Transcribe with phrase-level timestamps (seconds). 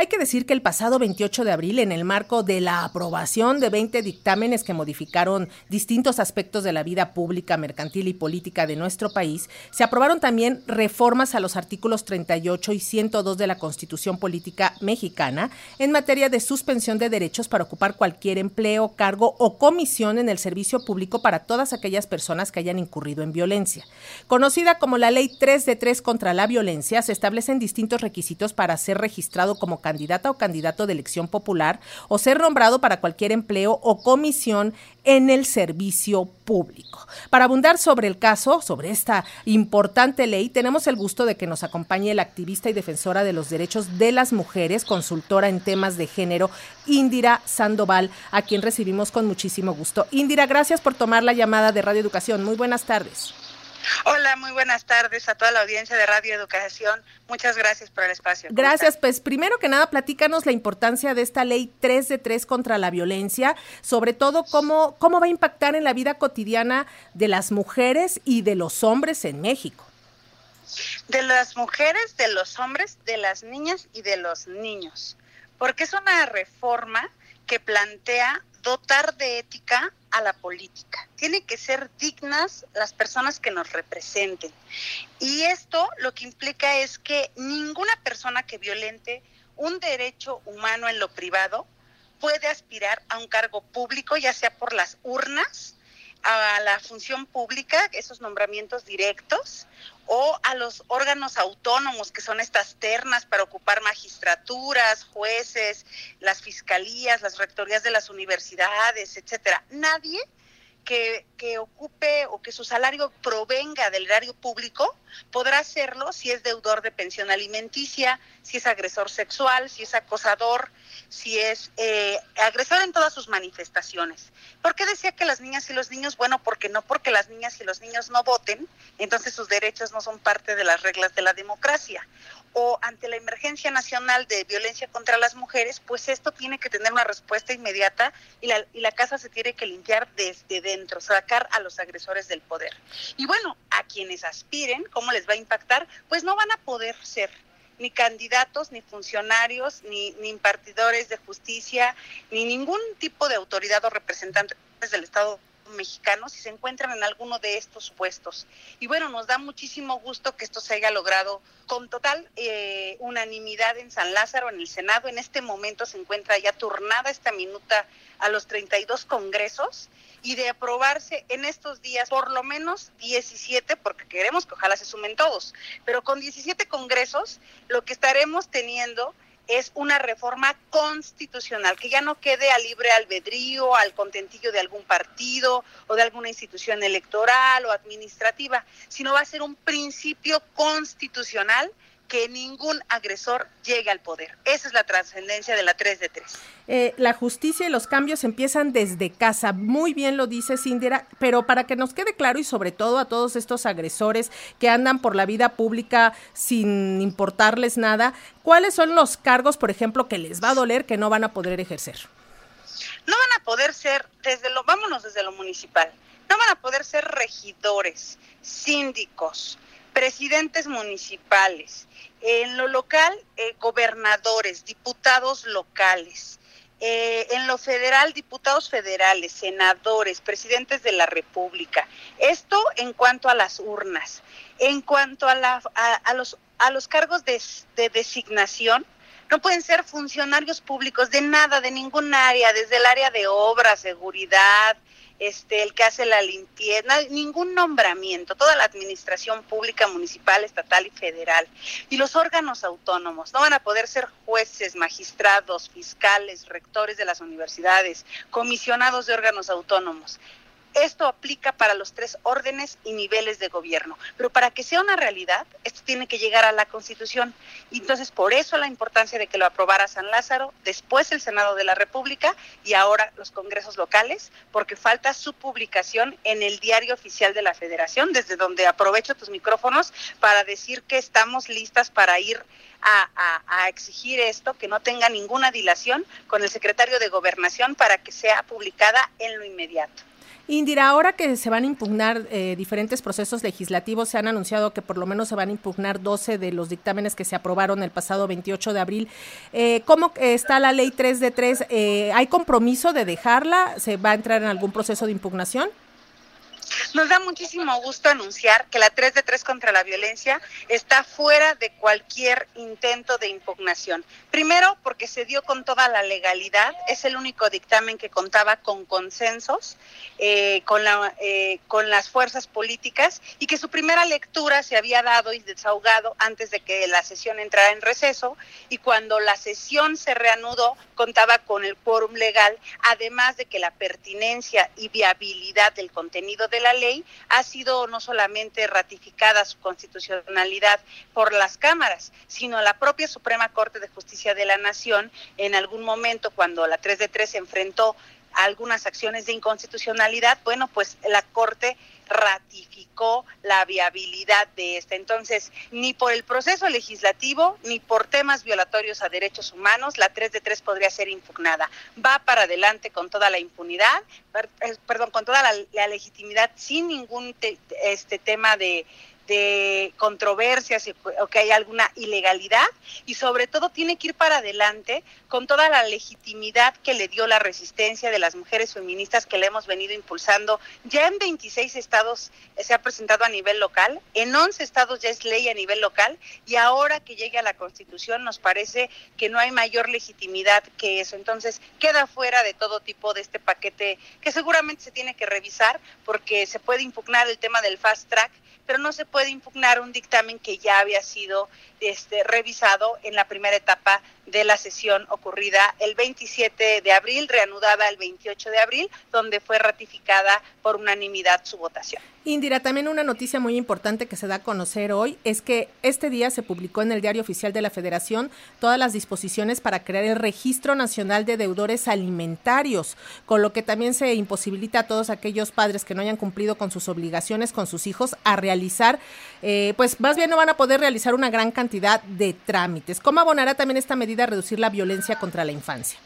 [0.00, 3.60] Hay que decir que el pasado 28 de abril, en el marco de la aprobación
[3.60, 8.76] de 20 dictámenes que modificaron distintos aspectos de la vida pública, mercantil y política de
[8.76, 14.16] nuestro país, se aprobaron también reformas a los artículos 38 y 102 de la Constitución
[14.16, 20.16] Política Mexicana en materia de suspensión de derechos para ocupar cualquier empleo, cargo o comisión
[20.16, 23.84] en el servicio público para todas aquellas personas que hayan incurrido en violencia.
[24.28, 28.74] Conocida como la Ley 3 de 3 contra la violencia, se establecen distintos requisitos para
[28.78, 33.80] ser registrado como candidata o candidato de elección popular o ser nombrado para cualquier empleo
[33.82, 34.72] o comisión
[35.02, 37.08] en el servicio público.
[37.28, 41.64] Para abundar sobre el caso, sobre esta importante ley, tenemos el gusto de que nos
[41.64, 46.06] acompañe la activista y defensora de los derechos de las mujeres, consultora en temas de
[46.06, 46.50] género,
[46.86, 50.06] Indira Sandoval, a quien recibimos con muchísimo gusto.
[50.12, 52.44] Indira, gracias por tomar la llamada de Radio Educación.
[52.44, 53.34] Muy buenas tardes.
[54.04, 57.02] Hola, muy buenas tardes a toda la audiencia de Radio Educación.
[57.28, 58.50] Muchas gracias por el espacio.
[58.52, 62.78] Gracias, pues primero que nada, platícanos la importancia de esta ley 3 de 3 contra
[62.78, 67.52] la violencia, sobre todo cómo, cómo va a impactar en la vida cotidiana de las
[67.52, 69.86] mujeres y de los hombres en México.
[71.08, 75.16] De las mujeres, de los hombres, de las niñas y de los niños,
[75.58, 77.10] porque es una reforma
[77.46, 81.08] que plantea dotar de ética a la política.
[81.16, 84.52] Tienen que ser dignas las personas que nos representen.
[85.18, 89.22] Y esto lo que implica es que ninguna persona que violente
[89.56, 91.66] un derecho humano en lo privado
[92.18, 95.74] puede aspirar a un cargo público, ya sea por las urnas,
[96.22, 99.66] a la función pública, esos nombramientos directos,
[100.06, 105.86] o a los órganos autónomos, que son estas ternas para ocupar magistraturas, jueces,
[106.18, 109.64] las fiscalías, las rectorías de las universidades, etcétera.
[109.70, 110.20] Nadie
[110.84, 114.96] que, que, ocupe o que su salario provenga del erario público,
[115.30, 120.70] podrá hacerlo si es deudor de pensión alimenticia, si es agresor sexual, si es acosador,
[121.08, 124.30] si es eh, agresor en todas sus manifestaciones.
[124.62, 126.16] ¿Por qué decía que las niñas y los niños?
[126.16, 128.68] Bueno, porque no porque las niñas y los niños no voten,
[128.98, 132.06] entonces sus derechos no son parte de las reglas de la democracia.
[132.52, 136.92] O ante la emergencia nacional de violencia contra las mujeres, pues esto tiene que tener
[136.92, 141.48] una respuesta inmediata y la, y la casa se tiene que limpiar desde dentro, sacar
[141.52, 142.76] a los agresores del poder.
[143.16, 145.86] Y bueno, a quienes aspiren, ¿cómo les va a impactar?
[146.08, 147.30] Pues no van a poder ser
[147.80, 151.96] ni candidatos, ni funcionarios, ni, ni impartidores de justicia,
[152.30, 154.56] ni ningún tipo de autoridad o representantes
[154.90, 158.46] del Estado mexicano si se encuentran en alguno de estos puestos.
[158.78, 163.78] Y bueno, nos da muchísimo gusto que esto se haya logrado con total eh, unanimidad
[163.78, 165.08] en San Lázaro, en el Senado.
[165.08, 167.86] En este momento se encuentra ya turnada esta minuta
[168.18, 169.88] a los 32 congresos
[170.22, 174.84] y de aprobarse en estos días por lo menos 17, porque queremos que ojalá se
[174.84, 175.54] sumen todos,
[175.84, 179.14] pero con 17 congresos lo que estaremos teniendo
[179.50, 184.82] es una reforma constitucional, que ya no quede a libre albedrío, al contentillo de algún
[184.84, 191.72] partido o de alguna institución electoral o administrativa, sino va a ser un principio constitucional
[192.10, 194.36] que ningún agresor llegue al poder.
[194.44, 196.38] Esa es la trascendencia de la 3 de 3.
[196.66, 199.52] Eh, la justicia y los cambios empiezan desde casa.
[199.52, 203.04] Muy bien lo dice Cindera, pero para que nos quede claro y sobre todo a
[203.04, 209.16] todos estos agresores que andan por la vida pública sin importarles nada, ¿cuáles son los
[209.16, 212.08] cargos, por ejemplo, que les va a doler que no van a poder ejercer?
[213.06, 215.92] No van a poder ser, desde lo, vámonos desde lo municipal,
[216.28, 219.58] no van a poder ser regidores, síndicos,
[219.92, 221.86] presidentes municipales,
[222.20, 226.38] en lo local, eh, gobernadores, diputados locales,
[226.80, 231.86] eh, en lo federal, diputados federales, senadores, presidentes de la República.
[232.18, 234.22] Esto en cuanto a las urnas.
[234.58, 238.86] En cuanto a, la, a, los, a los cargos de designación,
[239.30, 243.76] no pueden ser funcionarios públicos de nada, de ningún área, desde el área de obra,
[243.76, 244.76] seguridad,
[245.20, 250.90] este, el que hace la limpieza, ningún nombramiento, toda la administración pública, municipal, estatal y
[250.90, 251.46] federal.
[251.90, 257.20] Y los órganos autónomos no van a poder ser jueces, magistrados, fiscales, rectores de las
[257.20, 260.18] universidades, comisionados de órganos autónomos.
[260.74, 264.96] Esto aplica para los tres órdenes y niveles de gobierno, pero para que sea una
[264.96, 267.34] realidad, esto tiene que llegar a la Constitución.
[267.70, 271.54] Y entonces, por eso la importancia de que lo aprobara San Lázaro, después el Senado
[271.56, 276.94] de la República y ahora los congresos locales, porque falta su publicación en el diario
[276.94, 282.20] oficial de la Federación, desde donde aprovecho tus micrófonos para decir que estamos listas para
[282.20, 282.40] ir
[282.82, 287.98] a, a, exigir esto, que no tenga ninguna dilación con el secretario de Gobernación para
[287.98, 290.09] que sea publicada en lo inmediato.
[290.50, 294.82] Indira, ahora que se van a impugnar eh, diferentes procesos legislativos, se han anunciado que
[294.82, 297.90] por lo menos se van a impugnar 12 de los dictámenes que se aprobaron el
[297.90, 299.08] pasado 28 de abril.
[299.52, 301.66] Eh, ¿Cómo está la ley 3 de 3?
[301.68, 303.78] Eh, ¿Hay compromiso de dejarla?
[303.78, 305.68] ¿Se va a entrar en algún proceso de impugnación?
[306.94, 311.54] Nos da muchísimo gusto anunciar que la 3 de 3 contra la violencia está fuera
[311.54, 314.04] de cualquier intento de impugnación.
[314.30, 318.84] Primero, porque se dio con toda la legalidad, es el único dictamen que contaba con
[318.84, 319.76] consensos,
[320.18, 325.02] eh, con, la, eh, con las fuerzas políticas y que su primera lectura se había
[325.02, 328.36] dado y desahogado antes de que la sesión entrara en receso
[328.68, 332.58] y cuando la sesión se reanudó contaba con el quórum legal,
[332.90, 338.00] además de que la pertinencia y viabilidad del contenido de la ley ha sido no
[338.00, 340.80] solamente ratificada su constitucionalidad
[341.12, 345.82] por las cámaras, sino la propia Suprema Corte de Justicia de la Nación en algún
[345.82, 347.96] momento cuando la 3 de 3 se enfrentó
[348.32, 351.76] algunas acciones de inconstitucionalidad, bueno, pues la Corte
[352.10, 354.96] ratificó la viabilidad de esta.
[354.96, 360.32] Entonces, ni por el proceso legislativo, ni por temas violatorios a derechos humanos, la 3
[360.32, 361.70] de 3 podría ser impugnada.
[362.04, 364.02] Va para adelante con toda la impunidad,
[364.34, 367.34] eh, perdón, con toda la, legitimidad, sin ningún
[367.82, 368.84] este tema de
[369.30, 370.90] de controversias
[371.20, 372.66] o que hay alguna ilegalidad
[373.06, 377.28] y sobre todo tiene que ir para adelante con toda la legitimidad que le dio
[377.28, 380.58] la resistencia de las mujeres feministas que le hemos venido impulsando.
[380.82, 385.24] Ya en 26 estados se ha presentado a nivel local, en 11 estados ya es
[385.24, 389.38] ley a nivel local y ahora que llegue a la Constitución nos parece que no
[389.38, 391.14] hay mayor legitimidad que eso.
[391.14, 395.78] Entonces queda fuera de todo tipo de este paquete que seguramente se tiene que revisar
[396.04, 398.32] porque se puede impugnar el tema del fast track
[398.70, 401.48] pero no se puede impugnar un dictamen que ya había sido
[401.80, 407.88] este, revisado en la primera etapa de la sesión ocurrida el 27 de abril, reanudada
[407.88, 412.02] el 28 de abril, donde fue ratificada por unanimidad su votación.
[412.24, 416.10] Indira, también una noticia muy importante que se da a conocer hoy es que este
[416.10, 418.30] día se publicó en el Diario Oficial de la Federación
[418.60, 423.94] todas las disposiciones para crear el Registro Nacional de Deudores Alimentarios, con lo que también
[423.94, 427.86] se imposibilita a todos aquellos padres que no hayan cumplido con sus obligaciones con sus
[427.86, 428.98] hijos a realizar,
[429.42, 433.00] eh, pues más bien no van a poder realizar una gran cantidad de trámites.
[433.00, 435.98] ¿Cómo abonará también esta medida a reducir la violencia contra la infancia?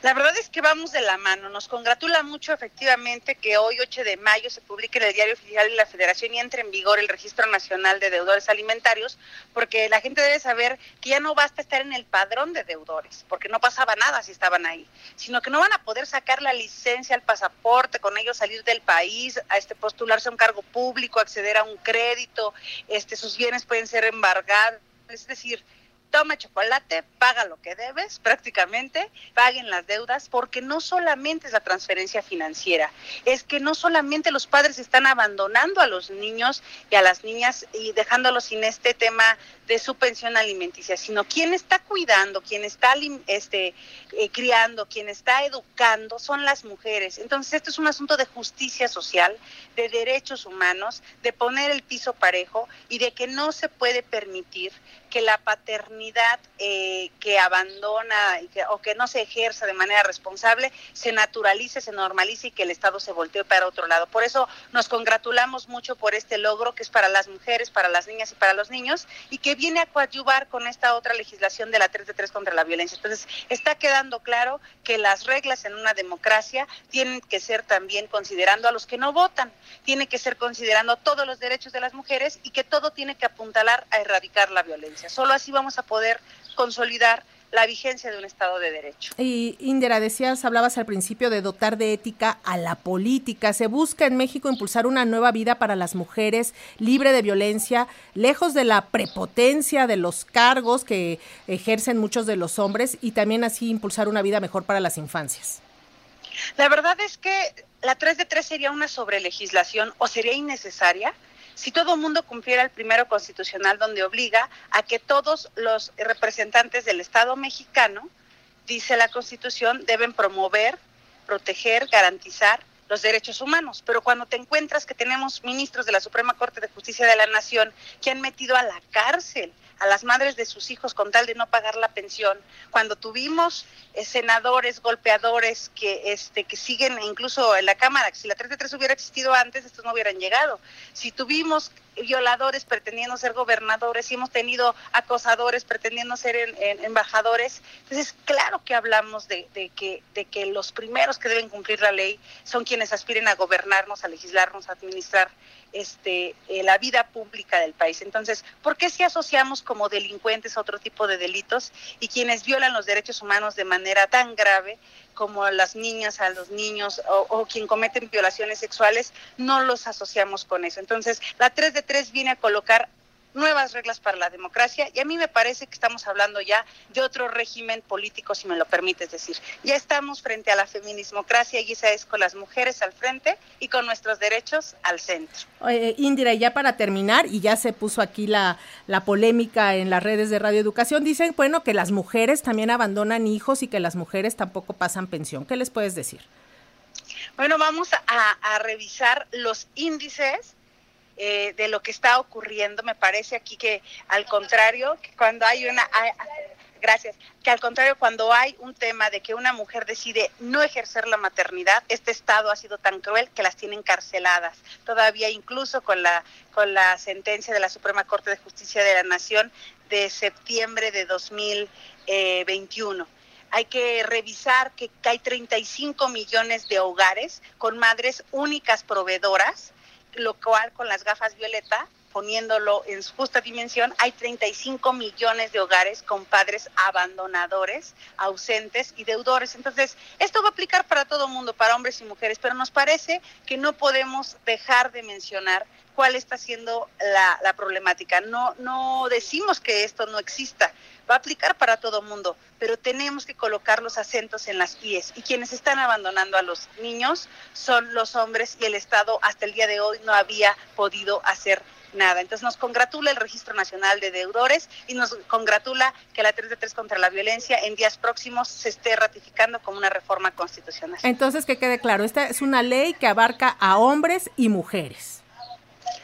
[0.00, 1.48] La verdad es que vamos de la mano.
[1.48, 5.68] Nos congratula mucho efectivamente que hoy, 8 de mayo, se publique en el Diario Oficial
[5.68, 9.18] de la Federación y entre en vigor el Registro Nacional de Deudores Alimentarios,
[9.52, 13.24] porque la gente debe saber que ya no basta estar en el padrón de deudores,
[13.28, 14.86] porque no pasaba nada si estaban ahí,
[15.16, 18.80] sino que no van a poder sacar la licencia, el pasaporte, con ellos salir del
[18.80, 22.54] país, a este postularse a un cargo público, acceder a un crédito,
[22.86, 25.64] este sus bienes pueden ser embargados, es decir,
[26.10, 31.60] toma chocolate, paga lo que debes prácticamente, paguen las deudas, porque no solamente es la
[31.60, 32.90] transferencia financiera,
[33.24, 37.66] es que no solamente los padres están abandonando a los niños y a las niñas
[37.72, 42.94] y dejándolos sin este tema de su pensión alimenticia, sino quien está cuidando, quien está
[43.26, 43.74] este,
[44.12, 47.18] eh, criando, quien está educando son las mujeres.
[47.18, 49.36] Entonces, esto es un asunto de justicia social,
[49.76, 54.72] de derechos humanos, de poner el piso parejo y de que no se puede permitir
[55.08, 60.02] que la paternidad eh, que abandona y que, o que no se ejerza de manera
[60.02, 64.06] responsable se naturalice, se normalice y que el Estado se voltee para otro lado.
[64.06, 68.06] Por eso nos congratulamos mucho por este logro que es para las mujeres, para las
[68.06, 71.78] niñas y para los niños y que viene a coadyuvar con esta otra legislación de
[71.78, 72.96] la 3 de 3 contra la violencia.
[72.96, 78.68] Entonces, está quedando claro que las reglas en una democracia tienen que ser también considerando
[78.68, 79.52] a los que no votan,
[79.84, 83.26] tiene que ser considerando todos los derechos de las mujeres y que todo tiene que
[83.26, 84.97] apuntalar a erradicar la violencia.
[85.08, 86.20] Solo así vamos a poder
[86.54, 89.14] consolidar la vigencia de un Estado de Derecho.
[89.16, 93.52] Y Indira, decías, hablabas al principio de dotar de ética a la política.
[93.52, 98.54] Se busca en México impulsar una nueva vida para las mujeres, libre de violencia, lejos
[98.54, 103.70] de la prepotencia de los cargos que ejercen muchos de los hombres y también así
[103.70, 105.60] impulsar una vida mejor para las infancias.
[106.56, 111.14] La verdad es que la 3 de 3 sería una sobrelegislación o sería innecesaria
[111.58, 116.84] si todo el mundo cumpliera el primero constitucional donde obliga a que todos los representantes
[116.84, 118.08] del Estado mexicano,
[118.68, 120.78] dice la Constitución, deben promover,
[121.26, 123.82] proteger, garantizar los derechos humanos.
[123.84, 127.26] Pero cuando te encuentras que tenemos ministros de la Suprema Corte de Justicia de la
[127.26, 131.26] Nación que han metido a la cárcel a las madres de sus hijos con tal
[131.26, 132.38] de no pagar la pensión,
[132.70, 133.66] cuando tuvimos
[134.04, 138.56] senadores, golpeadores que este que siguen incluso en la Cámara, que si la 3 de
[138.56, 140.60] 3 hubiera existido antes, estos no hubieran llegado.
[140.92, 141.70] Si tuvimos
[142.02, 146.36] violadores pretendiendo ser gobernadores y hemos tenido acosadores pretendiendo ser
[146.82, 147.62] embajadores.
[147.82, 152.18] Entonces, claro que hablamos de, que, de que los primeros que deben cumplir la ley
[152.44, 155.30] son quienes aspiren a gobernarnos, a legislarnos, a administrar
[155.72, 158.00] este, eh, la vida pública del país.
[158.02, 162.72] Entonces, ¿por qué si asociamos como delincuentes a otro tipo de delitos y quienes violan
[162.72, 164.78] los derechos humanos de manera tan grave
[165.18, 170.44] como las niñas a los niños o, o quien cometen violaciones sexuales, no los asociamos
[170.44, 170.78] con eso?
[170.78, 172.88] Entonces, la 3 de 3 viene a colocar
[173.34, 177.00] nuevas reglas para la democracia y a mí me parece que estamos hablando ya de
[177.00, 179.36] otro régimen político, si me lo permites decir.
[179.62, 183.68] Ya estamos frente a la feminismocracia y esa es con las mujeres al frente y
[183.68, 185.46] con nuestros derechos al centro.
[185.96, 190.02] Indira, y ya para terminar, y ya se puso aquí la, la polémica en las
[190.02, 193.96] redes de Radio Educación, dicen, bueno, que las mujeres también abandonan hijos y que las
[193.96, 195.44] mujeres tampoco pasan pensión.
[195.44, 196.20] ¿Qué les puedes decir?
[197.36, 200.54] Bueno, vamos a, a revisar los índices
[201.18, 202.84] eh, de lo que está ocurriendo.
[202.84, 205.88] Me parece aquí que al contrario, cuando hay una...
[206.80, 207.16] gracias.
[207.42, 211.16] Que al contrario, cuando hay un tema de que una mujer decide no ejercer la
[211.16, 214.56] maternidad, este Estado ha sido tan cruel que las tiene encarceladas.
[214.84, 216.22] Todavía incluso con la,
[216.54, 219.50] con la sentencia de la Suprema Corte de Justicia de la Nación
[219.88, 223.08] de septiembre de 2021
[223.50, 229.72] hay que revisar que hay 35 millones de hogares con madres únicas proveedoras
[230.14, 235.60] lo cual con las gafas violeta, poniéndolo en su justa dimensión, hay 35 millones de
[235.60, 239.54] hogares con padres abandonadores, ausentes y deudores.
[239.54, 243.20] Entonces, esto va a aplicar para todo mundo, para hombres y mujeres, pero nos parece
[243.46, 245.66] que no podemos dejar de mencionar
[245.98, 248.20] cuál está siendo la, la problemática.
[248.20, 250.72] No, no decimos que esto no exista,
[251.10, 255.12] va a aplicar para todo mundo, pero tenemos que colocar los acentos en las pies.
[255.16, 259.54] Y quienes están abandonando a los niños son los hombres y el Estado hasta el
[259.54, 261.62] día de hoy no había podido hacer
[261.94, 262.20] nada.
[262.20, 266.56] Entonces nos congratula el Registro Nacional de Deudores y nos congratula que la 3 de
[266.58, 271.00] 3 contra la violencia en días próximos se esté ratificando como una reforma constitucional.
[271.02, 275.24] Entonces, que quede claro, esta es una ley que abarca a hombres y mujeres.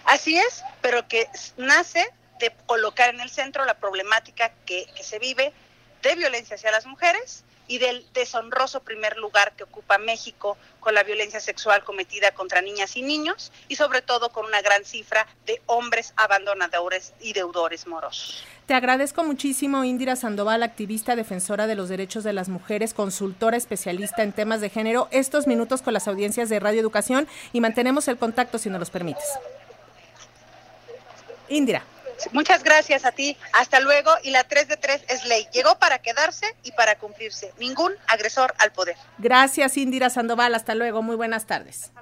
[0.05, 2.05] Así es, pero que nace
[2.39, 5.53] de colocar en el centro la problemática que, se vive
[6.03, 11.03] de violencia hacia las mujeres y del deshonroso primer lugar que ocupa México con la
[11.03, 15.63] violencia sexual cometida contra niñas y niños y sobre todo con una gran cifra de
[15.65, 18.45] hombres abandonadores y deudores morosos.
[18.67, 24.23] Te agradezco muchísimo, Indira Sandoval, activista defensora de los derechos de las mujeres, consultora especialista
[24.23, 28.19] en temas de género, estos minutos con las audiencias de Radio Educación y mantenemos el
[28.19, 29.25] contacto si nos los permites.
[31.49, 31.83] Indira.
[32.33, 33.37] Muchas gracias a ti.
[33.53, 34.11] Hasta luego.
[34.23, 35.47] Y la 3 de 3 es ley.
[35.53, 37.53] Llegó para quedarse y para cumplirse.
[37.59, 38.97] Ningún agresor al poder.
[39.19, 40.55] Gracias, Indira Sandoval.
[40.55, 41.03] Hasta luego.
[41.03, 41.93] Muy buenas tardes.